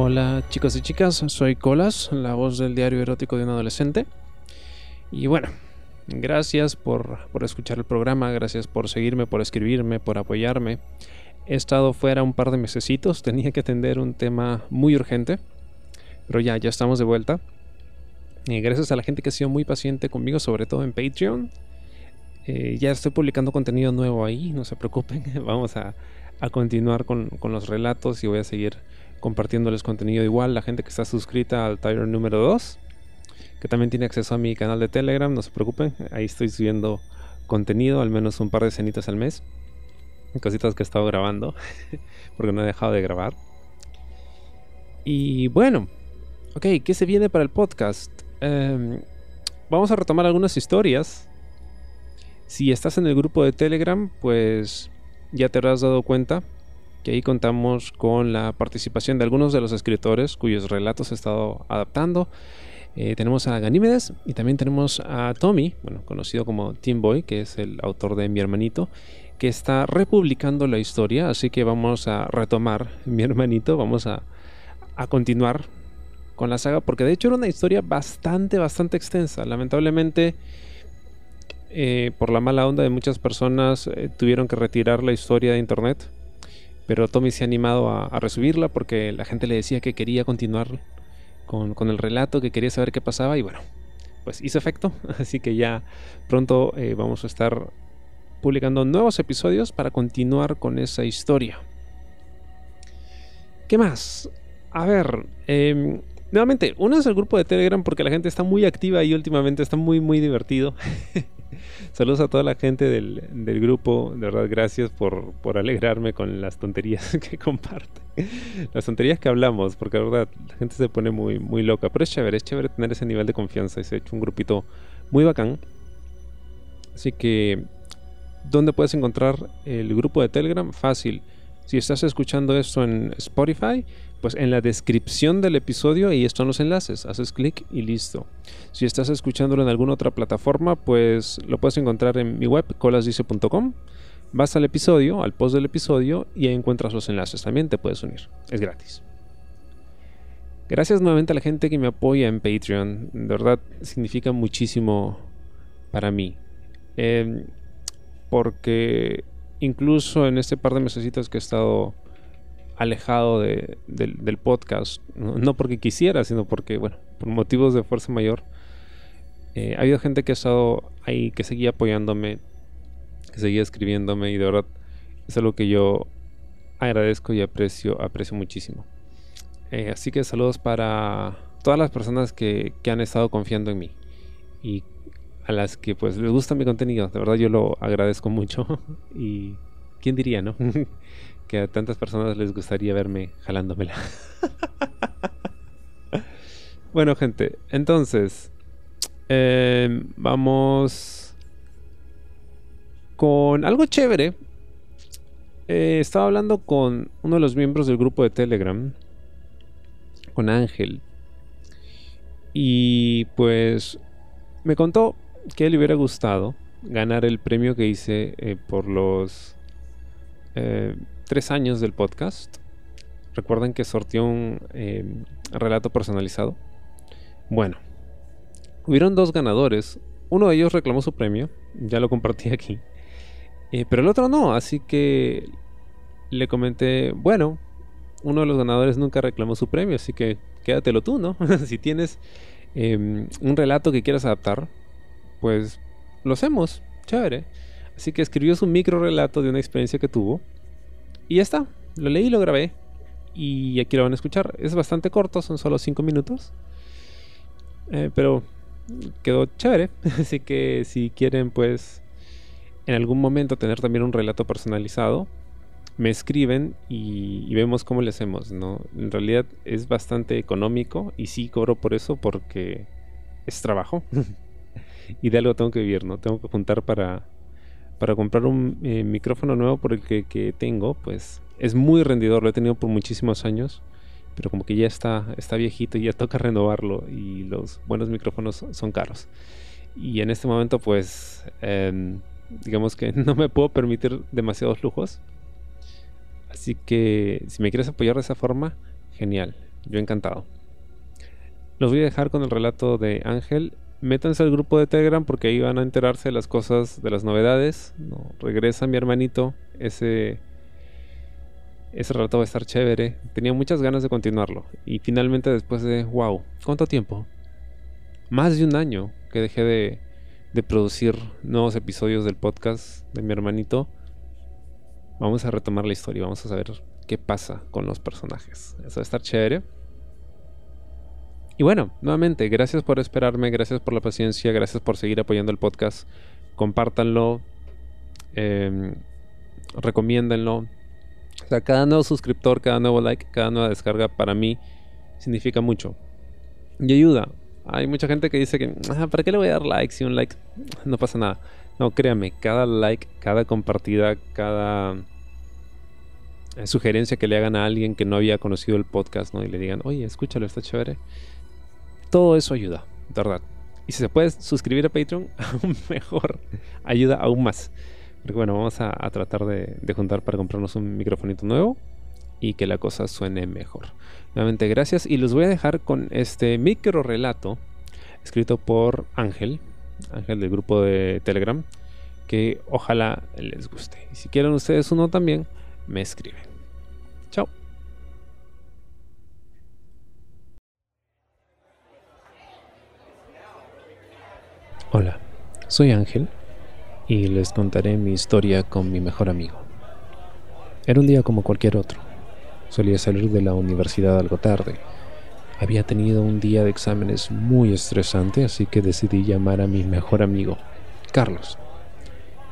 Hola 0.00 0.44
chicos 0.48 0.76
y 0.76 0.80
chicas, 0.80 1.24
soy 1.26 1.56
Colas, 1.56 2.10
la 2.12 2.34
voz 2.34 2.56
del 2.56 2.76
diario 2.76 3.02
erótico 3.02 3.36
de 3.36 3.42
un 3.42 3.50
adolescente. 3.50 4.06
Y 5.10 5.26
bueno, 5.26 5.48
gracias 6.06 6.76
por, 6.76 7.18
escuchar 7.42 7.78
el 7.78 7.84
programa, 7.84 8.30
gracias 8.30 8.68
por 8.68 8.88
seguirme, 8.88 9.26
por 9.26 9.40
escribirme, 9.40 9.98
por 9.98 10.16
apoyarme. 10.16 10.78
He 11.48 11.56
estado 11.56 11.92
fuera 11.94 12.22
un 12.22 12.32
par 12.32 12.52
de 12.52 12.58
mesecitos, 12.58 13.22
tenía 13.24 13.50
que 13.50 13.58
atender 13.58 13.98
un 13.98 14.14
tema 14.14 14.62
muy 14.70 14.94
urgente, 14.94 15.40
pero 16.28 16.38
ya, 16.38 16.56
ya 16.58 16.68
estamos 16.68 17.00
de 17.00 17.04
vuelta. 17.04 17.40
Gracias 18.46 18.92
a 18.92 18.96
la 18.96 19.02
gente 19.02 19.20
que 19.20 19.30
ha 19.30 19.32
sido 19.32 19.50
muy 19.50 19.64
paciente 19.64 20.08
conmigo, 20.08 20.38
sobre 20.38 20.66
todo 20.66 20.84
en 20.84 20.92
Patreon. 20.92 21.50
Eh, 22.46 22.76
ya 22.78 22.92
estoy 22.92 23.10
publicando 23.10 23.50
contenido 23.50 23.90
nuevo 23.90 24.24
ahí, 24.24 24.52
no 24.52 24.64
se 24.64 24.76
preocupen, 24.76 25.24
vamos 25.44 25.76
a, 25.76 25.96
continuar 26.52 27.04
con, 27.04 27.30
con 27.30 27.50
los 27.50 27.66
relatos 27.66 28.22
y 28.22 28.28
voy 28.28 28.38
a 28.38 28.44
seguir 28.44 28.76
compartiéndoles 29.20 29.82
contenido 29.82 30.24
igual. 30.24 30.54
La 30.54 30.62
gente 30.62 30.82
que 30.82 30.88
está 30.88 31.04
suscrita 31.04 31.66
al 31.66 31.78
Tiger 31.78 32.06
número 32.06 32.38
2, 32.38 32.78
que 33.60 33.68
también 33.68 33.90
tiene 33.90 34.06
acceso 34.06 34.34
a 34.34 34.38
mi 34.38 34.54
canal 34.54 34.80
de 34.80 34.88
Telegram, 34.88 35.32
no 35.32 35.42
se 35.42 35.50
preocupen, 35.50 35.94
ahí 36.10 36.24
estoy 36.24 36.48
subiendo 36.48 37.00
contenido, 37.46 38.00
al 38.00 38.10
menos 38.10 38.40
un 38.40 38.50
par 38.50 38.62
de 38.62 38.70
cenitas 38.70 39.08
al 39.08 39.16
mes. 39.16 39.42
Cositas 40.40 40.74
que 40.74 40.82
he 40.82 40.84
estado 40.84 41.06
grabando, 41.06 41.54
porque 42.36 42.52
no 42.52 42.62
he 42.62 42.66
dejado 42.66 42.92
de 42.92 43.02
grabar. 43.02 43.34
Y 45.04 45.48
bueno, 45.48 45.88
ok, 46.54 46.66
¿qué 46.84 46.94
se 46.94 47.06
viene 47.06 47.30
para 47.30 47.42
el 47.42 47.50
podcast? 47.50 48.12
Em, 48.40 49.00
vamos 49.70 49.90
a 49.90 49.96
retomar 49.96 50.26
algunas 50.26 50.56
historias. 50.56 51.28
Si 52.46 52.70
estás 52.72 52.98
en 52.98 53.06
el 53.06 53.14
grupo 53.14 53.42
de 53.42 53.52
Telegram, 53.52 54.10
pues 54.20 54.90
ya 55.32 55.48
te 55.48 55.58
habrás 55.58 55.80
dado 55.80 56.02
cuenta 56.02 56.42
que 57.02 57.12
ahí 57.12 57.22
contamos 57.22 57.92
con 57.92 58.32
la 58.32 58.52
participación 58.52 59.18
de 59.18 59.24
algunos 59.24 59.52
de 59.52 59.60
los 59.60 59.72
escritores 59.72 60.36
cuyos 60.36 60.70
relatos 60.70 61.12
he 61.12 61.14
estado 61.14 61.64
adaptando. 61.68 62.28
Eh, 62.96 63.14
tenemos 63.14 63.46
a 63.46 63.58
Ganímedes 63.60 64.12
y 64.26 64.34
también 64.34 64.56
tenemos 64.56 65.00
a 65.06 65.32
Tommy, 65.38 65.74
bueno, 65.82 66.02
conocido 66.04 66.44
como 66.44 66.74
Tim 66.74 67.00
Boy, 67.00 67.22
que 67.22 67.42
es 67.42 67.58
el 67.58 67.78
autor 67.82 68.16
de 68.16 68.28
Mi 68.28 68.40
hermanito, 68.40 68.88
que 69.38 69.46
está 69.48 69.86
republicando 69.86 70.66
la 70.66 70.78
historia, 70.78 71.30
así 71.30 71.48
que 71.48 71.62
vamos 71.62 72.08
a 72.08 72.26
retomar 72.26 72.88
Mi 73.04 73.22
hermanito, 73.22 73.76
vamos 73.76 74.06
a, 74.06 74.22
a 74.96 75.06
continuar 75.06 75.66
con 76.34 76.50
la 76.50 76.58
saga, 76.58 76.80
porque 76.80 77.04
de 77.04 77.12
hecho 77.12 77.28
era 77.28 77.36
una 77.36 77.48
historia 77.48 77.82
bastante, 77.82 78.58
bastante 78.58 78.96
extensa. 78.96 79.44
Lamentablemente, 79.44 80.34
eh, 81.70 82.12
por 82.18 82.30
la 82.30 82.40
mala 82.40 82.66
onda 82.66 82.82
de 82.82 82.90
muchas 82.90 83.18
personas, 83.18 83.88
eh, 83.88 84.08
tuvieron 84.16 84.48
que 84.48 84.56
retirar 84.56 85.02
la 85.02 85.12
historia 85.12 85.52
de 85.52 85.58
internet 85.58 86.08
pero 86.88 87.06
Tommy 87.06 87.30
se 87.30 87.44
ha 87.44 87.46
animado 87.46 87.90
a, 87.90 88.18
resubirla 88.18 88.68
porque 88.68 89.12
la 89.12 89.26
gente 89.26 89.46
le 89.46 89.56
decía 89.56 89.80
que 89.80 89.92
quería 89.92 90.24
continuar 90.24 90.80
con, 91.44 91.74
el 91.90 91.98
relato, 91.98 92.40
que 92.40 92.50
quería 92.50 92.70
saber 92.70 92.92
qué 92.92 93.02
pasaba 93.02 93.36
y 93.36 93.42
bueno, 93.42 93.58
pues 94.24 94.40
hizo 94.40 94.56
efecto. 94.56 94.90
Así 95.18 95.38
que 95.38 95.54
ya 95.54 95.82
pronto 96.28 96.72
eh, 96.78 96.94
vamos 96.96 97.24
a 97.24 97.26
estar 97.26 97.68
publicando 98.40 98.86
nuevos 98.86 99.18
episodios 99.18 99.70
para 99.70 99.90
continuar 99.90 100.56
con 100.56 100.78
esa 100.78 101.04
historia. 101.04 101.58
¿Qué 103.68 103.76
más? 103.76 104.30
A 104.70 104.86
ver, 104.86 105.26
eh, 105.46 106.00
nuevamente, 106.32 106.74
uno 106.78 106.96
es 106.96 107.04
el 107.04 107.12
grupo 107.12 107.36
de 107.36 107.44
Telegram 107.44 107.84
porque 107.84 108.02
la 108.02 108.10
gente 108.10 108.28
está 108.28 108.44
muy 108.44 108.64
activa 108.64 109.04
y 109.04 109.12
últimamente 109.12 109.62
está 109.62 109.76
muy, 109.76 110.00
muy 110.00 110.20
divertido. 110.20 110.74
Saludos 111.98 112.20
a 112.20 112.28
toda 112.28 112.44
la 112.44 112.54
gente 112.54 112.84
del, 112.84 113.60
grupo. 113.60 114.12
De 114.14 114.20
verdad, 114.20 114.46
gracias 114.48 114.88
por, 114.88 115.34
alegrarme 115.56 116.12
con 116.12 116.40
las 116.40 116.56
tonterías 116.56 117.18
que 117.28 117.38
comparte. 117.38 118.00
Las 118.72 118.84
tonterías 118.84 119.18
que 119.18 119.28
hablamos, 119.28 119.74
porque 119.74 119.98
de 119.98 120.04
verdad 120.04 120.28
la 120.48 120.54
gente 120.54 120.76
se 120.76 120.88
pone 120.88 121.10
muy, 121.10 121.40
muy 121.40 121.64
loca. 121.64 121.88
Pero 121.88 122.04
es 122.04 122.10
chévere, 122.12 122.36
es 122.36 122.44
chévere 122.44 122.68
tener 122.68 122.92
ese 122.92 123.04
nivel 123.04 123.26
de 123.26 123.32
confianza. 123.32 123.80
Y 123.80 123.82
se 123.82 123.96
ha 123.96 123.98
hecho 123.98 124.14
un 124.14 124.20
grupito 124.20 124.64
muy 125.10 125.24
bacán. 125.24 125.58
Así 126.94 127.10
que, 127.10 127.64
¿dónde 128.48 128.72
puedes 128.72 128.94
encontrar 128.94 129.50
el 129.64 129.92
grupo 129.96 130.22
de 130.22 130.28
Telegram? 130.28 130.72
Fácil. 130.72 131.20
Si 131.64 131.78
estás 131.78 132.04
escuchando 132.04 132.56
esto 132.56 132.84
en 132.84 133.12
Spotify, 133.18 133.84
pues 134.20 134.34
en 134.34 134.50
la 134.50 134.60
descripción 134.60 135.40
del 135.40 135.56
episodio 135.56 136.08
ahí 136.08 136.24
están 136.24 136.46
los 136.46 136.60
enlaces, 136.60 137.06
haces 137.06 137.32
clic 137.32 137.64
y 137.70 137.82
listo. 137.82 138.26
Si 138.72 138.84
estás 138.84 139.08
escuchándolo 139.08 139.62
en 139.62 139.68
alguna 139.68 139.92
otra 139.92 140.10
plataforma, 140.10 140.76
pues 140.76 141.38
lo 141.46 141.58
puedes 141.58 141.76
encontrar 141.76 142.18
en 142.18 142.38
mi 142.38 142.46
web 142.46 142.64
colasdice.com. 142.78 143.74
Vas 144.32 144.56
al 144.56 144.64
episodio, 144.64 145.22
al 145.22 145.32
post 145.32 145.54
del 145.54 145.64
episodio 145.64 146.26
y 146.34 146.48
ahí 146.48 146.54
encuentras 146.54 146.92
los 146.92 147.08
enlaces. 147.08 147.42
También 147.42 147.68
te 147.68 147.78
puedes 147.78 148.02
unir, 148.02 148.28
es 148.50 148.60
gratis. 148.60 149.02
Gracias 150.68 151.00
nuevamente 151.00 151.32
a 151.32 151.34
la 151.34 151.40
gente 151.40 151.70
que 151.70 151.78
me 151.78 151.86
apoya 151.86 152.28
en 152.28 152.40
Patreon. 152.40 153.10
De 153.12 153.26
verdad 153.26 153.58
significa 153.80 154.32
muchísimo 154.32 155.18
para 155.90 156.10
mí. 156.10 156.34
Em, 156.96 157.44
porque 158.28 159.24
incluso 159.60 160.26
en 160.26 160.36
este 160.36 160.56
par 160.56 160.74
de 160.74 160.80
mesecitos 160.80 161.28
que 161.28 161.38
he 161.38 161.40
estado 161.40 161.94
alejado 162.78 163.40
del 163.40 164.38
podcast, 164.42 165.02
¿no? 165.16 165.54
porque 165.54 165.78
quisiera, 165.78 166.24
sino 166.24 166.44
porque, 166.44 166.78
bueno, 166.78 166.96
por 167.18 167.28
motivos 167.28 167.74
de 167.74 167.82
fuerza 167.82 168.12
mayor, 168.12 168.44
eh, 169.54 169.74
ha 169.76 169.80
habido 169.80 169.98
gente 169.98 170.22
que 170.22 170.32
ha 170.32 170.34
estado 170.34 170.92
ahí, 171.04 171.32
que 171.32 171.42
seguía 171.42 171.70
apoyándome, 171.70 172.38
que 173.32 173.40
seguía 173.40 173.62
escribiéndome 173.62 174.30
y 174.30 174.38
de 174.38 174.44
verdad 174.44 174.64
es 175.26 175.36
algo 175.36 175.54
que 175.54 175.68
yo 175.68 176.06
agradezco 176.78 177.32
y 177.32 177.42
aprecio, 177.42 178.00
aprecio 178.00 178.36
muchísimo. 178.36 178.84
Eh, 179.72 179.90
así 179.92 180.12
que 180.12 180.22
saludos 180.22 180.58
para 180.58 181.36
todas 181.64 181.78
las 181.78 181.90
personas 181.90 182.32
que, 182.32 182.72
que 182.82 182.90
han 182.92 183.00
estado 183.00 183.28
confiando 183.28 183.72
en 183.72 183.78
mí 183.78 183.90
y 184.62 184.84
a 185.44 185.52
las 185.52 185.76
que 185.76 185.94
pues 185.94 186.16
les 186.16 186.30
gusta 186.30 186.54
mi 186.54 186.64
contenido. 186.64 187.08
De 187.08 187.18
verdad 187.18 187.34
yo 187.34 187.48
lo 187.48 187.76
agradezco 187.80 188.30
mucho 188.30 188.80
y 189.14 189.54
quién 190.00 190.14
diría, 190.14 190.42
¿no? 190.42 190.54
que 191.48 191.60
a 191.60 191.66
tantas 191.66 191.96
personas 191.96 192.36
les 192.36 192.52
gustaría 192.52 192.94
verme 192.94 193.30
jalándomela. 193.40 193.94
bueno, 196.92 197.16
gente, 197.16 197.58
entonces 197.70 198.52
em, 199.28 200.04
vamos 200.16 201.34
con 203.16 203.64
algo 203.64 203.86
chévere. 203.86 204.34
Eh, 205.66 205.98
estaba 206.00 206.26
hablando 206.26 206.58
con 206.58 207.10
uno 207.22 207.36
de 207.36 207.40
los 207.40 207.56
miembros 207.56 207.86
del 207.86 207.96
grupo 207.96 208.22
de 208.22 208.30
Telegram, 208.30 208.92
con 210.32 210.48
Ángel, 210.48 211.00
y 212.54 213.26
pues 213.36 213.98
me 214.64 214.76
contó 214.76 215.14
que 215.56 215.68
le 215.68 215.76
hubiera 215.76 215.94
gustado 215.94 216.54
ganar 216.82 217.24
el 217.24 217.38
premio 217.38 217.74
que 217.74 217.86
hice 217.86 218.34
eh, 218.38 218.56
por 218.56 218.86
los 218.86 219.56
eh, 220.54 220.96
tres 221.28 221.50
años 221.50 221.80
del 221.80 221.92
podcast. 221.92 222.56
Recuerden 223.34 223.74
que 223.74 223.84
sortió 223.84 224.24
un 224.24 224.60
eh, 224.72 225.04
relato 225.52 225.90
personalizado. 225.90 226.56
Bueno, 227.50 227.76
hubieron 228.86 229.14
dos 229.14 229.32
ganadores. 229.32 230.00
Uno 230.30 230.48
de 230.48 230.56
ellos 230.56 230.72
reclamó 230.72 231.02
su 231.02 231.12
premio, 231.12 231.50
ya 231.80 232.00
lo 232.00 232.08
compartí 232.08 232.48
aquí. 232.52 232.78
Eh, 233.70 233.84
pero 233.88 234.02
el 234.02 234.08
otro 234.08 234.28
no, 234.28 234.54
así 234.54 234.80
que 234.80 235.44
le 236.30 236.48
comenté, 236.48 237.12
bueno, 237.12 237.58
uno 238.24 238.40
de 238.40 238.46
los 238.46 238.56
ganadores 238.56 238.96
nunca 238.96 239.20
reclamó 239.20 239.54
su 239.54 239.68
premio, 239.68 239.96
así 239.96 240.12
que 240.12 240.38
quédatelo 240.64 241.02
tú, 241.02 241.18
¿no? 241.18 241.36
si 241.66 241.76
tienes 241.76 242.18
em, 242.74 243.28
un 243.42 243.56
relato 243.56 243.92
que 243.92 244.02
quieras 244.02 244.24
adaptar, 244.24 244.68
pues 245.40 245.78
lo 246.24 246.32
hacemos, 246.32 246.82
chévere. 247.06 247.44
Así 247.94 248.12
que 248.12 248.22
escribió 248.22 248.56
su 248.56 248.66
micro 248.66 249.00
relato 249.00 249.42
de 249.42 249.50
una 249.50 249.58
experiencia 249.58 249.98
que 249.98 250.08
tuvo 250.08 250.40
y 251.28 251.36
ya 251.36 251.42
está, 251.42 251.66
lo 251.96 252.10
leí, 252.10 252.30
lo 252.30 252.40
grabé 252.40 252.72
y 253.34 253.78
aquí 253.80 253.96
lo 253.96 254.02
van 254.02 254.12
a 254.12 254.16
escuchar. 254.16 254.56
Es 254.58 254.74
bastante 254.74 255.10
corto, 255.10 255.42
son 255.42 255.58
solo 255.58 255.78
5 255.78 256.02
minutos. 256.02 256.52
Eh, 257.90 258.10
pero 258.14 258.42
quedó 259.22 259.46
chévere. 259.46 259.90
Así 260.18 260.40
que 260.40 260.82
si 260.84 261.10
quieren, 261.10 261.50
pues, 261.50 262.02
en 262.86 262.94
algún 262.94 263.20
momento 263.20 263.56
tener 263.56 263.80
también 263.80 264.02
un 264.02 264.12
relato 264.12 264.44
personalizado, 264.44 265.26
me 265.98 266.10
escriben 266.10 266.74
y, 266.88 267.52
vemos 267.54 267.84
cómo 267.84 268.02
le 268.02 268.10
hacemos, 268.10 268.52
¿no? 268.52 268.80
En 268.96 269.10
realidad 269.10 269.46
es 269.64 269.88
bastante 269.88 270.38
económico 270.38 271.12
y 271.16 271.26
sí 271.26 271.48
cobro 271.48 271.74
por 271.74 271.94
eso 271.94 272.16
porque 272.16 272.86
es 273.46 273.60
trabajo. 273.62 274.02
y 275.22 275.30
de 275.30 275.38
algo 275.38 275.54
tengo 275.54 275.70
que 275.70 275.80
vivir, 275.80 276.04
¿no? 276.04 276.18
Tengo 276.18 276.40
que 276.40 276.48
juntar 276.48 276.82
para, 276.82 277.24
para 277.98 278.14
comprar 278.14 278.46
un 278.46 278.78
eh, 278.82 279.04
micrófono 279.04 279.56
nuevo 279.56 279.76
por 279.76 279.92
el 279.92 280.00
que, 280.00 280.54
tengo, 280.56 280.94
pues 280.94 281.42
es 281.58 281.74
muy 281.74 282.02
rendidor, 282.02 282.42
lo 282.42 282.48
he 282.48 282.52
tenido 282.52 282.74
por 282.74 282.90
muchísimos 282.90 283.44
años, 283.44 283.82
pero 284.36 284.50
como 284.50 284.64
que 284.64 284.76
ya 284.76 284.86
está, 284.86 285.34
está 285.36 285.56
viejito 285.56 285.98
y 285.98 286.04
ya 286.04 286.12
toca 286.12 286.38
renovarlo 286.38 287.04
y 287.10 287.44
los 287.44 287.80
buenos 287.86 288.08
micrófonos 288.08 288.64
son 288.70 288.92
caros. 288.92 289.28
Y 289.96 290.20
en 290.20 290.30
este 290.30 290.46
momento 290.46 290.78
pues 290.78 291.44
em, 291.60 292.20
digamos 292.64 292.96
que 292.96 293.12
no 293.16 293.34
me 293.34 293.48
puedo 293.48 293.68
permitir 293.68 294.22
demasiados 294.32 294.82
lujos. 294.82 295.20
Así 296.50 296.74
que 296.74 297.44
si 297.48 297.62
me 297.62 297.70
quieres 297.70 297.88
apoyar 297.88 298.14
de 298.14 298.22
esa 298.22 298.34
forma, 298.34 298.74
genial. 299.12 299.54
yo 299.86 299.98
encantado. 299.98 300.44
Los 301.78 301.90
voy 301.90 302.00
a 302.00 302.04
dejar 302.04 302.30
con 302.30 302.42
el 302.42 302.50
relato 302.50 302.98
de 302.98 303.22
Ángel. 303.24 303.72
Métanse 304.00 304.44
al 304.44 304.52
grupo 304.52 304.78
de 304.78 304.86
Telegram 304.86 305.24
porque 305.24 305.48
ahí 305.48 305.60
van 305.60 305.78
a 305.78 305.82
enterarse 305.82 306.28
de 306.28 306.32
las 306.32 306.46
cosas, 306.46 307.02
de 307.02 307.10
las 307.10 307.24
novedades. 307.24 307.94
No, 307.98 308.30
regresa 308.38 308.86
mi 308.86 308.96
hermanito. 308.96 309.54
Ese, 309.80 310.38
ese 311.92 312.12
relato 312.12 312.38
va 312.38 312.44
a 312.44 312.46
estar 312.46 312.64
chévere. 312.64 313.16
Tenía 313.34 313.52
muchas 313.52 313.82
ganas 313.82 314.04
de 314.04 314.08
continuarlo. 314.08 314.66
Y 314.86 315.00
finalmente 315.00 315.50
después 315.50 315.82
de, 315.82 316.04
wow, 316.04 316.42
¿cuánto 316.64 316.86
tiempo? 316.86 317.26
Más 318.30 318.56
de 318.56 318.64
un 318.64 318.76
año 318.76 319.12
que 319.32 319.40
dejé 319.40 319.64
de, 319.64 319.98
de 320.52 320.62
producir 320.62 321.16
nuevos 321.42 321.74
episodios 321.74 322.24
del 322.24 322.36
podcast 322.36 323.04
de 323.14 323.22
mi 323.22 323.32
hermanito. 323.32 323.88
Vamos 325.18 325.44
a 325.44 325.50
retomar 325.50 325.84
la 325.84 325.92
historia, 325.92 326.22
vamos 326.22 326.46
a 326.46 326.48
saber 326.48 326.70
qué 327.08 327.18
pasa 327.18 327.64
con 327.72 327.86
los 327.86 327.98
personajes. 327.98 328.76
Eso 328.84 329.00
va 329.00 329.00
a 329.00 329.02
estar 329.02 329.22
chévere. 329.22 329.62
Y 331.58 331.64
bueno, 331.64 331.90
nuevamente, 332.00 332.48
gracias 332.48 332.84
por 332.84 333.00
esperarme, 333.00 333.50
gracias 333.50 333.80
por 333.80 333.92
la 333.92 334.00
paciencia, 334.00 334.52
gracias 334.52 334.80
por 334.80 334.96
seguir 334.96 335.18
apoyando 335.18 335.50
el 335.50 335.58
podcast. 335.58 336.08
Compártanlo, 336.54 337.40
eh, 338.36 338.94
recomiéndenlo. 339.74 340.58
O 340.58 341.48
sea, 341.48 341.60
cada 341.60 341.84
nuevo 341.84 342.04
suscriptor, 342.04 342.60
cada 342.60 342.78
nuevo 342.78 343.00
like, 343.00 343.26
cada 343.32 343.50
nueva 343.50 343.70
descarga 343.70 344.06
para 344.06 344.34
mí 344.34 344.56
significa 345.18 345.60
mucho. 345.60 345.96
Y 346.78 346.92
ayuda. 346.92 347.28
Hay 347.66 347.88
mucha 347.88 348.06
gente 348.06 348.30
que 348.30 348.38
dice 348.38 348.60
que, 348.60 348.76
ah, 348.90 349.08
¿para 349.08 349.24
qué 349.24 349.32
le 349.32 349.38
voy 349.38 349.48
a 349.48 349.54
dar 349.54 349.66
like 349.66 349.92
si 349.92 350.04
un 350.04 350.14
like 350.14 350.36
no 350.84 350.96
pasa 350.96 351.18
nada? 351.18 351.40
No, 351.80 351.90
créanme, 351.90 352.32
cada 352.38 352.66
like, 352.66 353.08
cada 353.18 353.44
compartida, 353.44 354.14
cada 354.32 354.94
eh, 356.56 356.68
sugerencia 356.68 357.16
que 357.16 357.26
le 357.26 357.36
hagan 357.36 357.56
a 357.56 357.66
alguien 357.66 357.96
que 357.96 358.04
no 358.04 358.14
había 358.14 358.38
conocido 358.38 358.76
el 358.76 358.84
podcast, 358.84 359.34
¿no? 359.34 359.42
Y 359.42 359.48
le 359.48 359.58
digan, 359.58 359.80
oye, 359.82 360.04
escúchalo, 360.04 360.46
está 360.46 360.62
chévere. 360.62 360.98
Todo 362.10 362.36
eso 362.36 362.54
ayuda, 362.54 362.84
de 363.08 363.14
verdad. 363.14 363.40
Y 363.86 363.92
si 363.92 363.98
se 363.98 364.08
puede 364.08 364.30
suscribir 364.30 364.86
a 364.86 364.88
Patreon, 364.88 365.28
aún 365.38 365.76
mejor. 365.88 366.38
Ayuda 366.84 367.16
aún 367.16 367.42
más. 367.42 367.70
Porque 368.22 368.34
bueno, 368.34 368.54
vamos 368.54 368.80
a, 368.80 368.90
tratar 369.10 369.46
de, 369.46 369.76
de, 369.80 369.94
juntar 369.94 370.22
para 370.22 370.36
comprarnos 370.36 370.76
un 370.76 370.96
microfonito 370.96 371.46
nuevo 371.46 371.76
y 372.40 372.54
que 372.54 372.66
la 372.66 372.78
cosa 372.78 373.08
suene 373.08 373.46
mejor. 373.46 373.86
Nuevamente, 374.34 374.68
gracias. 374.68 375.06
Y 375.06 375.16
los 375.16 375.34
voy 375.34 375.44
a 375.44 375.48
dejar 375.48 375.80
con 375.80 376.08
este 376.10 376.58
micro 376.58 377.02
relato 377.02 377.58
escrito 378.24 378.58
por 378.58 379.06
Ángel, 379.14 379.60
Ángel 380.12 380.40
del 380.40 380.50
grupo 380.50 380.82
de 380.82 381.20
Telegram, 381.24 381.64
que 382.26 382.60
ojalá 382.68 383.22
les 383.36 383.68
guste. 383.68 384.06
Y 384.12 384.16
si 384.16 384.28
quieren 384.28 384.52
ustedes 384.52 384.92
uno 384.92 385.08
también, 385.08 385.46
me 385.86 386.02
escriben. 386.02 386.47
Hola, 394.90 395.18
soy 395.66 395.92
Ángel 395.92 396.28
y 397.08 397.26
les 397.26 397.52
contaré 397.52 397.98
mi 397.98 398.12
historia 398.12 398.62
con 398.62 398.90
mi 398.90 399.02
mejor 399.02 399.28
amigo. 399.28 399.58
Era 400.86 400.98
un 400.98 401.06
día 401.06 401.22
como 401.22 401.42
cualquier 401.42 401.76
otro. 401.76 402.00
Solía 402.70 402.96
salir 402.96 403.28
de 403.28 403.42
la 403.42 403.52
universidad 403.52 404.18
algo 404.18 404.38
tarde. 404.38 404.76
Había 405.60 405.82
tenido 405.82 406.22
un 406.22 406.40
día 406.40 406.64
de 406.64 406.70
exámenes 406.70 407.30
muy 407.30 407.74
estresante, 407.74 408.46
así 408.46 408.64
que 408.64 408.80
decidí 408.80 409.24
llamar 409.24 409.60
a 409.60 409.66
mi 409.66 409.84
mejor 409.84 410.22
amigo, 410.22 410.56
Carlos. 411.12 411.58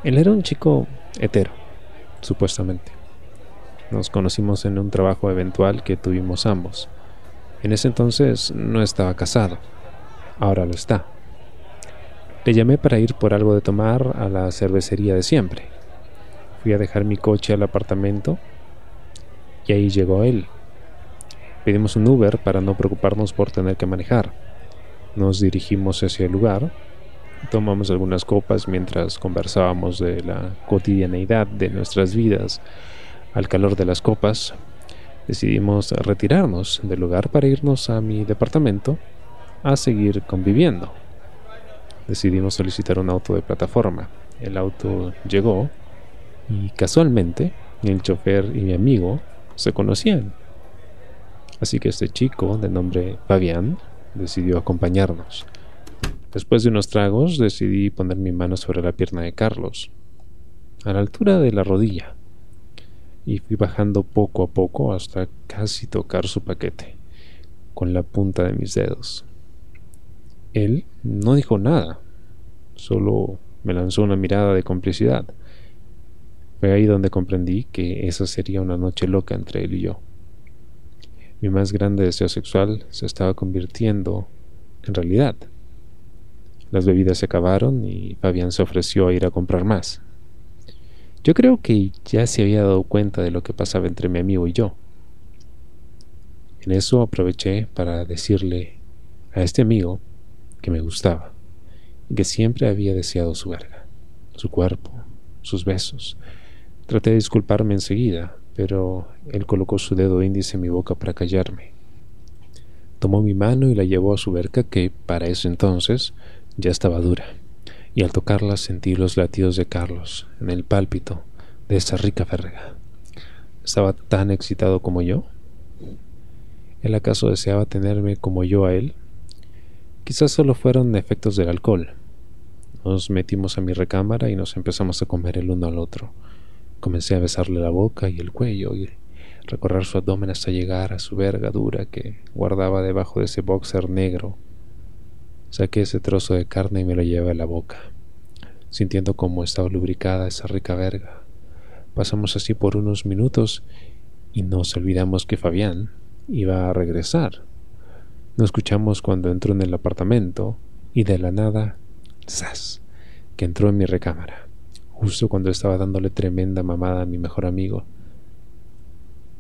Él 0.05 0.19
era 0.19 0.31
un 0.31 0.43
chico 0.43 0.87
hetero, 1.19 1.53
supuestamente. 2.21 2.93
Nos 3.91 4.11
conocimos 4.11 4.67
en 4.67 4.79
un 4.79 4.91
trabajo 4.91 5.31
eventual 5.31 5.83
que 5.83 5.97
tuvimos 5.97 6.45
ambos. 6.45 6.91
En 7.63 7.73
ese 7.73 7.89
entonces 7.89 8.53
no 8.55 8.83
estaba 8.83 9.15
casado, 9.15 9.57
ahora 10.39 10.67
lo 10.67 10.73
está. 10.73 11.16
Le 12.47 12.55
llamé 12.55 12.79
para 12.79 13.01
ir 13.01 13.15
por 13.15 13.35
algo 13.35 13.57
de 13.57 13.61
tomar 13.61 14.15
a 14.17 14.29
la 14.29 14.53
cervecería 14.53 15.17
de 15.17 15.25
siempre. 15.25 15.63
Fui 16.63 16.73
a 16.73 16.79
dejar 16.79 17.05
mi 17.05 17.17
coche 17.17 17.53
al 17.53 17.65
apartamento 17.65 18.39
y 19.67 19.73
ahí 19.73 19.89
llegó 19.89 20.23
él. 20.23 20.47
Pedimos 21.65 21.97
un 21.97 22.07
Uber 22.07 22.39
para 22.39 22.61
no 22.61 22.77
preocuparnos 22.77 23.33
por 23.33 23.51
tener 23.51 23.77
que 23.77 23.87
manejar. 23.87 24.33
Nos 25.17 25.41
dirigimos 25.41 26.05
hacia 26.05 26.27
el 26.27 26.31
lugar, 26.31 26.71
tomamos 27.51 27.91
algunas 27.91 28.25
copas 28.25 28.69
mientras 28.69 29.19
conversábamos 29.19 29.99
de 29.99 30.23
la 30.23 30.55
cotidianeidad 30.69 31.49
de 31.49 31.69
nuestras 31.71 32.15
vidas. 32.15 32.61
Al 33.35 33.49
calor 33.49 33.75
de 33.75 33.87
las 33.87 34.01
copas, 34.01 34.55
decidimos 35.27 35.91
retirarnos 35.91 36.79
del 36.85 37.01
lugar 37.01 37.29
para 37.29 37.49
irnos 37.49 37.91
a 37.91 38.01
mi 38.01 38.25
departamento 38.25 38.99
a 39.65 39.75
seguir 39.75 40.23
conviviendo 40.23 40.93
decidimos 42.09 42.55
solicitar 42.55 42.99
un 42.99 43.11
auto 43.11 43.35
de 43.35 43.43
plataforma. 43.43 44.09
El 44.41 44.57
auto 44.57 45.13
llegó 45.29 45.71
y 46.49 46.71
casualmente 46.71 47.53
el 47.83 48.03
chofer 48.03 48.57
y 48.57 48.61
mi 48.61 48.73
amigo 48.73 49.21
se 49.55 49.73
conocían. 49.73 50.33
Así 51.61 51.79
que 51.79 51.89
este 51.89 52.09
chico 52.09 52.59
de 52.59 52.69
nombre 52.69 53.19
Fabián 53.27 53.79
decidió 54.15 54.59
acompañarnos. 54.59 55.47
Después 56.33 56.63
de 56.63 56.71
unos 56.71 56.89
tragos 56.89 57.39
decidí 57.39 57.91
poner 57.91 58.19
mi 58.19 58.33
mano 58.33 58.57
sobre 58.57 58.83
la 58.83 58.93
pierna 58.93 59.23
de 59.23 59.33
Carlos, 59.33 59.91
a 60.85 60.93
la 60.93 61.01
altura 61.01 61.39
de 61.39 61.53
la 61.53 61.65
rodilla, 61.65 62.15
y 63.25 63.39
fui 63.39 63.57
bajando 63.57 64.03
poco 64.03 64.43
a 64.43 64.47
poco 64.49 64.93
hasta 64.93 65.29
casi 65.47 65.87
tocar 65.87 66.27
su 66.27 66.43
paquete, 66.43 66.97
con 67.73 67.95
la 67.95 68.03
punta 68.03 68.45
de 68.45 68.53
mis 68.53 68.75
dedos. 68.75 69.25
Él 70.57 70.87
no 71.03 71.35
dijo 71.35 71.59
nada, 71.59 72.01
solo 72.77 73.39
me 73.63 73.75
lanzó 73.75 74.03
una 74.03 74.17
mirada 74.17 74.55
de 74.55 74.63
complicidad. 74.63 75.27
Fue 76.61 76.73
ahí 76.73 76.87
donde 76.87 77.11
comprendí 77.11 77.65
que 77.65 78.09
esa 78.09 78.27
sería 78.27 78.63
una 78.63 78.79
noche 78.79 79.07
loca 79.07 79.35
entre 79.35 79.65
él 79.65 79.75
y 79.75 79.81
yo. 79.81 80.01
Mi 81.43 81.51
más 81.51 81.75
grande 81.75 82.05
deseo 82.07 82.31
sexual 82.31 82.87
se 82.89 83.05
estaba 83.05 83.35
convirtiendo 83.35 84.29
en 84.85 84.95
realidad. 84.95 85.37
Las 86.71 86.87
bebidas 86.87 87.19
se 87.19 87.27
acabaron 87.27 87.85
y 87.85 88.17
Fabián 88.23 88.51
se 88.51 88.63
ofreció 88.63 89.09
a 89.09 89.13
ir 89.13 89.27
a 89.27 89.31
comprar 89.31 89.67
más. 89.67 90.01
Yo 91.23 91.35
creo 91.35 91.61
que 91.61 91.93
ya 92.07 92.27
se 92.27 92.41
había 92.41 92.63
dado 92.63 92.83
cuenta 92.85 93.21
de 93.23 93.31
lo 93.31 93.43
que 93.43 93.53
pasaba 93.53 93.89
entre 93.89 94.09
mi 94.09 94.21
amigo 94.21 94.47
y 94.47 94.55
yo. 94.55 94.75
En 96.63 96.73
eso 96.73 97.03
aproveché 97.03 97.67
para 97.75 98.07
decirle 98.07 98.79
a 99.35 99.43
este 99.43 99.61
amigo 99.61 100.01
que 100.61 100.71
me 100.71 100.81
gustaba 100.81 101.33
y 102.09 102.15
que 102.15 102.25
siempre 102.25 102.69
había 102.69 102.95
deseado 102.95 103.35
su 103.35 103.51
verga, 103.51 103.87
su 104.35 104.51
cuerpo, 104.51 104.93
sus 105.43 105.65
besos. 105.65 106.17
Traté 106.87 107.11
de 107.11 107.17
disculparme 107.17 107.75
enseguida, 107.75 108.37
pero 108.55 109.09
él 109.33 109.47
colocó 109.47 109.79
su 109.79 109.95
dedo 109.95 110.23
índice 110.23 110.57
en 110.57 110.63
mi 110.63 110.69
boca 110.69 110.95
para 110.95 111.15
callarme. 111.15 111.73
Tomó 112.99 113.23
mi 113.23 113.35
mano 113.35 113.69
y 113.69 113.75
la 113.75 113.85
llevó 113.85 114.15
a 114.15 114.19
su 114.19 114.33
verga 114.33 114.63
que, 114.63 114.91
para 114.91 115.27
ese 115.27 115.49
entonces, 115.49 116.15
ya 116.57 116.71
estaba 116.71 117.01
dura, 117.01 117.25
y 117.95 118.03
al 118.03 118.13
tocarla 118.13 118.57
sentí 118.57 118.95
los 118.95 119.17
latidos 119.17 119.57
de 119.57 119.67
Carlos 119.67 120.27
en 120.41 120.51
el 120.51 120.65
pálpito 120.65 121.23
de 121.69 121.77
esa 121.77 121.97
rica 121.97 122.25
verga. 122.25 122.77
¿Estaba 123.65 123.93
tan 123.93 124.31
excitado 124.31 124.81
como 124.81 125.03
yo? 125.03 125.25
¿Él 126.83 126.95
acaso 126.95 127.29
deseaba 127.29 127.67
tenerme 127.67 128.17
como 128.17 128.45
yo 128.45 128.65
a 128.65 128.75
él? 128.75 128.95
Quizás 130.07 130.31
solo 130.31 130.55
fueron 130.55 130.95
efectos 130.95 131.35
del 131.35 131.49
alcohol. 131.49 131.95
Nos 132.85 133.11
metimos 133.11 133.59
a 133.59 133.61
mi 133.61 133.73
recámara 133.73 134.31
y 134.31 134.37
nos 134.37 134.57
empezamos 134.57 135.03
a 135.03 135.07
comer 135.07 135.37
el 135.37 135.51
uno 135.51 135.67
al 135.67 135.81
otro. 135.81 136.13
Comencé 136.79 137.17
a 137.17 137.19
besarle 137.19 137.59
la 137.59 137.71
boca 137.71 138.09
y 138.09 138.21
el 138.21 138.31
cuello 138.31 138.77
y 138.77 138.89
recorrer 139.49 139.85
su 139.85 139.99
abdomen 139.99 140.31
hasta 140.31 140.53
llegar 140.53 140.93
a 140.93 141.01
su 141.01 141.17
verga 141.17 141.51
dura 141.51 141.87
que 141.87 142.21
guardaba 142.37 142.83
debajo 142.83 143.19
de 143.19 143.25
ese 143.25 143.41
boxer 143.41 143.91
negro. 143.91 144.39
Saqué 145.51 145.81
ese 145.81 145.99
trozo 145.99 146.35
de 146.35 146.47
carne 146.47 146.83
y 146.83 146.85
me 146.85 146.95
lo 146.95 147.03
llevé 147.03 147.33
a 147.33 147.35
la 147.35 147.45
boca, 147.45 147.79
sintiendo 148.71 149.15
cómo 149.15 149.43
estaba 149.43 149.69
lubricada 149.69 150.29
esa 150.29 150.47
rica 150.47 150.77
verga. 150.77 151.25
Pasamos 151.95 152.37
así 152.37 152.55
por 152.55 152.77
unos 152.77 153.07
minutos 153.07 153.65
y 154.33 154.45
nos 154.45 154.77
olvidamos 154.77 155.27
que 155.27 155.37
Fabián 155.37 155.91
iba 156.29 156.71
a 156.71 156.73
regresar. 156.73 157.43
No 158.37 158.45
escuchamos 158.45 159.01
cuando 159.01 159.31
entró 159.31 159.55
en 159.55 159.63
el 159.63 159.73
apartamento 159.73 160.59
y 160.93 161.05
de 161.05 161.19
la 161.19 161.31
nada, 161.31 161.79
¡zas! 162.29 162.83
que 163.35 163.47
entró 163.47 163.71
en 163.71 163.79
mi 163.79 163.87
recámara, 163.87 164.47
justo 164.91 165.29
cuando 165.29 165.49
estaba 165.49 165.79
dándole 165.79 166.11
tremenda 166.11 166.63
mamada 166.63 167.01
a 167.01 167.07
mi 167.07 167.17
mejor 167.17 167.47
amigo. 167.47 167.85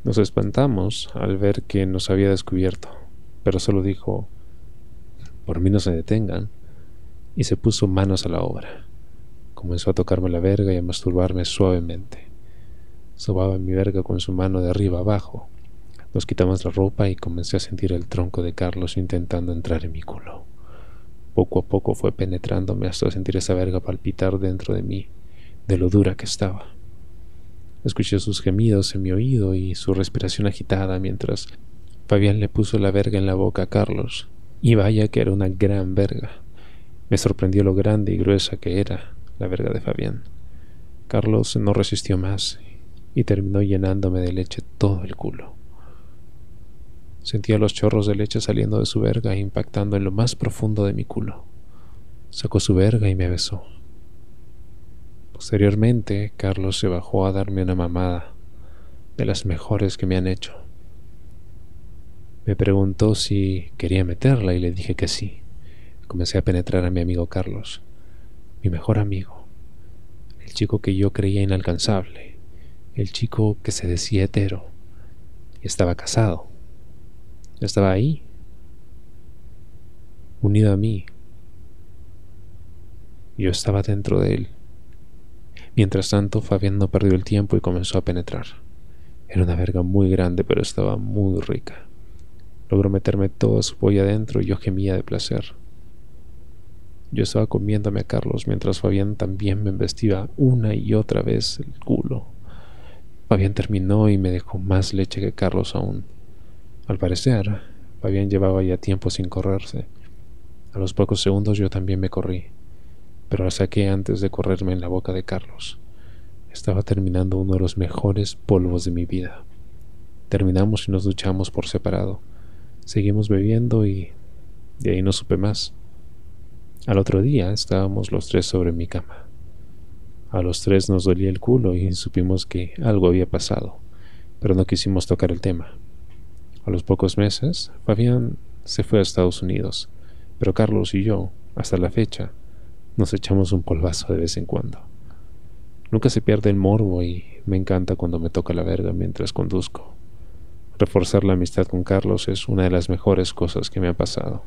Nos 0.02 0.16
espantamos 0.16 1.10
al 1.12 1.36
ver 1.36 1.62
que 1.64 1.84
nos 1.84 2.08
había 2.08 2.30
descubierto, 2.30 2.88
pero 3.42 3.58
solo 3.58 3.82
dijo, 3.82 4.28
por 5.44 5.60
mí 5.60 5.68
no 5.68 5.78
se 5.78 5.92
detengan, 5.92 6.48
y 7.36 7.44
se 7.44 7.58
puso 7.58 7.86
manos 7.86 8.24
a 8.24 8.30
la 8.30 8.40
obra. 8.40 8.86
Comenzó 9.52 9.90
a 9.90 9.94
tocarme 9.94 10.30
la 10.30 10.40
verga 10.40 10.72
y 10.72 10.78
a 10.78 10.82
masturbarme 10.82 11.44
suavemente. 11.44 12.28
Sobaba 13.14 13.58
mi 13.58 13.72
verga 13.72 14.02
con 14.02 14.20
su 14.20 14.32
mano 14.32 14.62
de 14.62 14.70
arriba 14.70 15.00
abajo, 15.00 15.50
Nos 16.16 16.24
quitamos 16.24 16.64
la 16.64 16.70
ropa 16.70 17.10
y 17.10 17.14
comencé 17.14 17.58
a 17.58 17.60
sentir 17.60 17.92
el 17.92 18.06
tronco 18.06 18.42
de 18.42 18.54
Carlos 18.54 18.96
intentando 18.96 19.52
entrar 19.52 19.84
en 19.84 19.92
mi 19.92 20.00
culo. 20.00 20.46
Poco 21.34 21.58
a 21.58 21.66
poco 21.66 21.94
fue 21.94 22.10
penetrándome 22.10 22.86
hasta 22.86 23.10
sentir 23.10 23.36
esa 23.36 23.52
verga 23.52 23.80
palpitar 23.80 24.38
dentro 24.38 24.74
de 24.74 24.82
mí, 24.82 25.08
de 25.68 25.76
lo 25.76 25.90
dura 25.90 26.16
que 26.16 26.24
estaba. 26.24 26.74
Escuché 27.84 28.18
sus 28.18 28.40
gemidos 28.40 28.94
en 28.94 29.02
mi 29.02 29.12
oído 29.12 29.54
y 29.54 29.74
su 29.74 29.92
respiración 29.92 30.46
agitada 30.46 30.98
mientras 31.00 31.48
Fabián 32.08 32.40
le 32.40 32.48
puso 32.48 32.78
la 32.78 32.90
verga 32.90 33.18
en 33.18 33.26
la 33.26 33.34
boca 33.34 33.64
a 33.64 33.66
Carlos. 33.66 34.26
Y 34.62 34.74
vaya 34.74 35.08
que 35.08 35.20
era 35.20 35.34
una 35.34 35.50
gran 35.50 35.94
verga. 35.94 36.40
Me 37.10 37.18
sorprendió 37.18 37.62
lo 37.62 37.74
grande 37.74 38.14
y 38.14 38.16
gruesa 38.16 38.56
que 38.56 38.80
era 38.80 39.12
la 39.38 39.48
verga 39.48 39.70
de 39.70 39.82
Fabián. 39.82 40.22
Carlos 41.08 41.56
no 41.56 41.74
resistió 41.74 42.16
más 42.16 42.58
y 43.14 43.24
terminó 43.24 43.60
llenándome 43.60 44.20
de 44.20 44.32
leche 44.32 44.62
todo 44.78 45.04
el 45.04 45.14
culo. 45.14 45.55
Sentía 47.26 47.58
los 47.58 47.74
chorros 47.74 48.06
de 48.06 48.14
leche 48.14 48.40
saliendo 48.40 48.78
de 48.78 48.86
su 48.86 49.00
verga 49.00 49.34
e 49.34 49.40
impactando 49.40 49.96
en 49.96 50.04
lo 50.04 50.12
más 50.12 50.36
profundo 50.36 50.84
de 50.84 50.92
mi 50.92 51.04
culo. 51.04 51.44
Sacó 52.30 52.60
su 52.60 52.72
verga 52.72 53.08
y 53.08 53.16
me 53.16 53.28
besó. 53.28 53.64
Posteriormente, 55.32 56.32
Carlos 56.36 56.78
se 56.78 56.86
bajó 56.86 57.26
a 57.26 57.32
darme 57.32 57.64
una 57.64 57.74
mamada, 57.74 58.32
de 59.16 59.24
las 59.24 59.44
mejores 59.44 59.96
que 59.96 60.06
me 60.06 60.16
han 60.16 60.28
hecho. 60.28 60.54
Me 62.44 62.54
preguntó 62.54 63.16
si 63.16 63.72
quería 63.76 64.04
meterla 64.04 64.54
y 64.54 64.60
le 64.60 64.70
dije 64.70 64.94
que 64.94 65.08
sí. 65.08 65.40
Comencé 66.06 66.38
a 66.38 66.42
penetrar 66.42 66.84
a 66.84 66.90
mi 66.90 67.00
amigo 67.00 67.26
Carlos, 67.26 67.82
mi 68.62 68.70
mejor 68.70 69.00
amigo, 69.00 69.48
el 70.38 70.54
chico 70.54 70.78
que 70.78 70.94
yo 70.94 71.12
creía 71.12 71.42
inalcanzable, 71.42 72.36
el 72.94 73.10
chico 73.10 73.56
que 73.64 73.72
se 73.72 73.88
decía 73.88 74.22
hetero 74.22 74.66
y 75.60 75.66
estaba 75.66 75.96
casado. 75.96 76.45
Estaba 77.60 77.90
ahí, 77.90 78.22
unido 80.42 80.72
a 80.72 80.76
mí. 80.76 81.06
Yo 83.38 83.50
estaba 83.50 83.80
dentro 83.80 84.20
de 84.20 84.34
él. 84.34 84.48
Mientras 85.74 86.10
tanto, 86.10 86.42
Fabián 86.42 86.76
no 86.76 86.88
perdió 86.88 87.14
el 87.14 87.24
tiempo 87.24 87.56
y 87.56 87.60
comenzó 87.60 87.96
a 87.96 88.04
penetrar. 88.04 88.46
Era 89.28 89.42
una 89.42 89.56
verga 89.56 89.82
muy 89.82 90.10
grande, 90.10 90.44
pero 90.44 90.60
estaba 90.60 90.98
muy 90.98 91.40
rica. 91.40 91.86
Logró 92.68 92.90
meterme 92.90 93.30
toda 93.30 93.62
su 93.62 93.76
polla 93.76 94.02
adentro 94.02 94.42
y 94.42 94.46
yo 94.46 94.56
gemía 94.56 94.94
de 94.94 95.02
placer. 95.02 95.54
Yo 97.10 97.22
estaba 97.22 97.46
comiéndome 97.46 98.00
a 98.00 98.04
Carlos 98.04 98.46
mientras 98.46 98.80
Fabián 98.80 99.16
también 99.16 99.62
me 99.62 99.70
embestía 99.70 100.28
una 100.36 100.74
y 100.74 100.92
otra 100.92 101.22
vez 101.22 101.58
el 101.60 101.78
culo. 101.80 102.26
Fabián 103.28 103.54
terminó 103.54 104.10
y 104.10 104.18
me 104.18 104.30
dejó 104.30 104.58
más 104.58 104.92
leche 104.92 105.22
que 105.22 105.32
Carlos 105.32 105.74
aún. 105.74 106.04
Al 106.86 106.98
parecer, 106.98 107.62
Fabián 108.00 108.30
llevaba 108.30 108.62
ya 108.62 108.76
tiempo 108.76 109.10
sin 109.10 109.28
correrse. 109.28 109.86
A 110.72 110.78
los 110.78 110.94
pocos 110.94 111.20
segundos 111.20 111.58
yo 111.58 111.68
también 111.68 111.98
me 111.98 112.10
corrí, 112.10 112.44
pero 113.28 113.42
la 113.42 113.50
saqué 113.50 113.88
antes 113.88 114.20
de 114.20 114.30
correrme 114.30 114.72
en 114.72 114.80
la 114.80 114.86
boca 114.86 115.12
de 115.12 115.24
Carlos. 115.24 115.80
Estaba 116.52 116.82
terminando 116.82 117.38
uno 117.38 117.54
de 117.54 117.58
los 117.58 117.76
mejores 117.76 118.36
polvos 118.36 118.84
de 118.84 118.92
mi 118.92 119.04
vida. 119.04 119.44
Terminamos 120.28 120.86
y 120.86 120.92
nos 120.92 121.02
duchamos 121.02 121.50
por 121.50 121.66
separado. 121.66 122.20
Seguimos 122.84 123.28
bebiendo 123.28 123.84
y 123.84 124.12
de 124.78 124.92
ahí 124.92 125.02
no 125.02 125.10
supe 125.10 125.36
más. 125.36 125.74
Al 126.86 126.98
otro 126.98 127.20
día 127.20 127.50
estábamos 127.50 128.12
los 128.12 128.28
tres 128.28 128.46
sobre 128.46 128.70
mi 128.70 128.86
cama. 128.86 129.26
A 130.30 130.40
los 130.40 130.62
tres 130.62 130.88
nos 130.88 131.02
dolía 131.02 131.30
el 131.30 131.40
culo 131.40 131.74
y 131.74 131.90
supimos 131.94 132.46
que 132.46 132.74
algo 132.80 133.08
había 133.08 133.26
pasado, 133.26 133.80
pero 134.38 134.54
no 134.54 134.66
quisimos 134.66 135.08
tocar 135.08 135.32
el 135.32 135.40
tema. 135.40 135.78
A 136.66 136.70
los 136.72 136.82
pocos 136.82 137.16
meses, 137.16 137.70
Fabián 137.84 138.38
se 138.64 138.82
fue 138.82 138.98
a 138.98 139.02
Estados 139.02 139.40
Unidos, 139.40 139.88
pero 140.40 140.52
Carlos 140.52 140.94
y 140.94 141.04
yo, 141.04 141.30
hasta 141.54 141.76
la 141.76 141.90
fecha, 141.90 142.32
nos 142.96 143.14
echamos 143.14 143.52
un 143.52 143.62
polvazo 143.62 144.12
de 144.12 144.18
vez 144.18 144.36
en 144.36 144.46
cuando. 144.46 144.80
Nunca 145.92 146.10
se 146.10 146.20
pierde 146.20 146.50
el 146.50 146.56
morbo 146.56 147.04
y 147.04 147.24
me 147.46 147.56
encanta 147.56 147.94
cuando 147.94 148.18
me 148.18 148.30
toca 148.30 148.52
la 148.52 148.64
verga 148.64 148.92
mientras 148.92 149.32
conduzco. 149.32 149.94
Reforzar 150.76 151.22
la 151.22 151.34
amistad 151.34 151.68
con 151.68 151.84
Carlos 151.84 152.26
es 152.26 152.48
una 152.48 152.64
de 152.64 152.70
las 152.70 152.90
mejores 152.90 153.32
cosas 153.32 153.70
que 153.70 153.78
me 153.78 153.86
ha 153.86 153.94
pasado. 153.94 154.42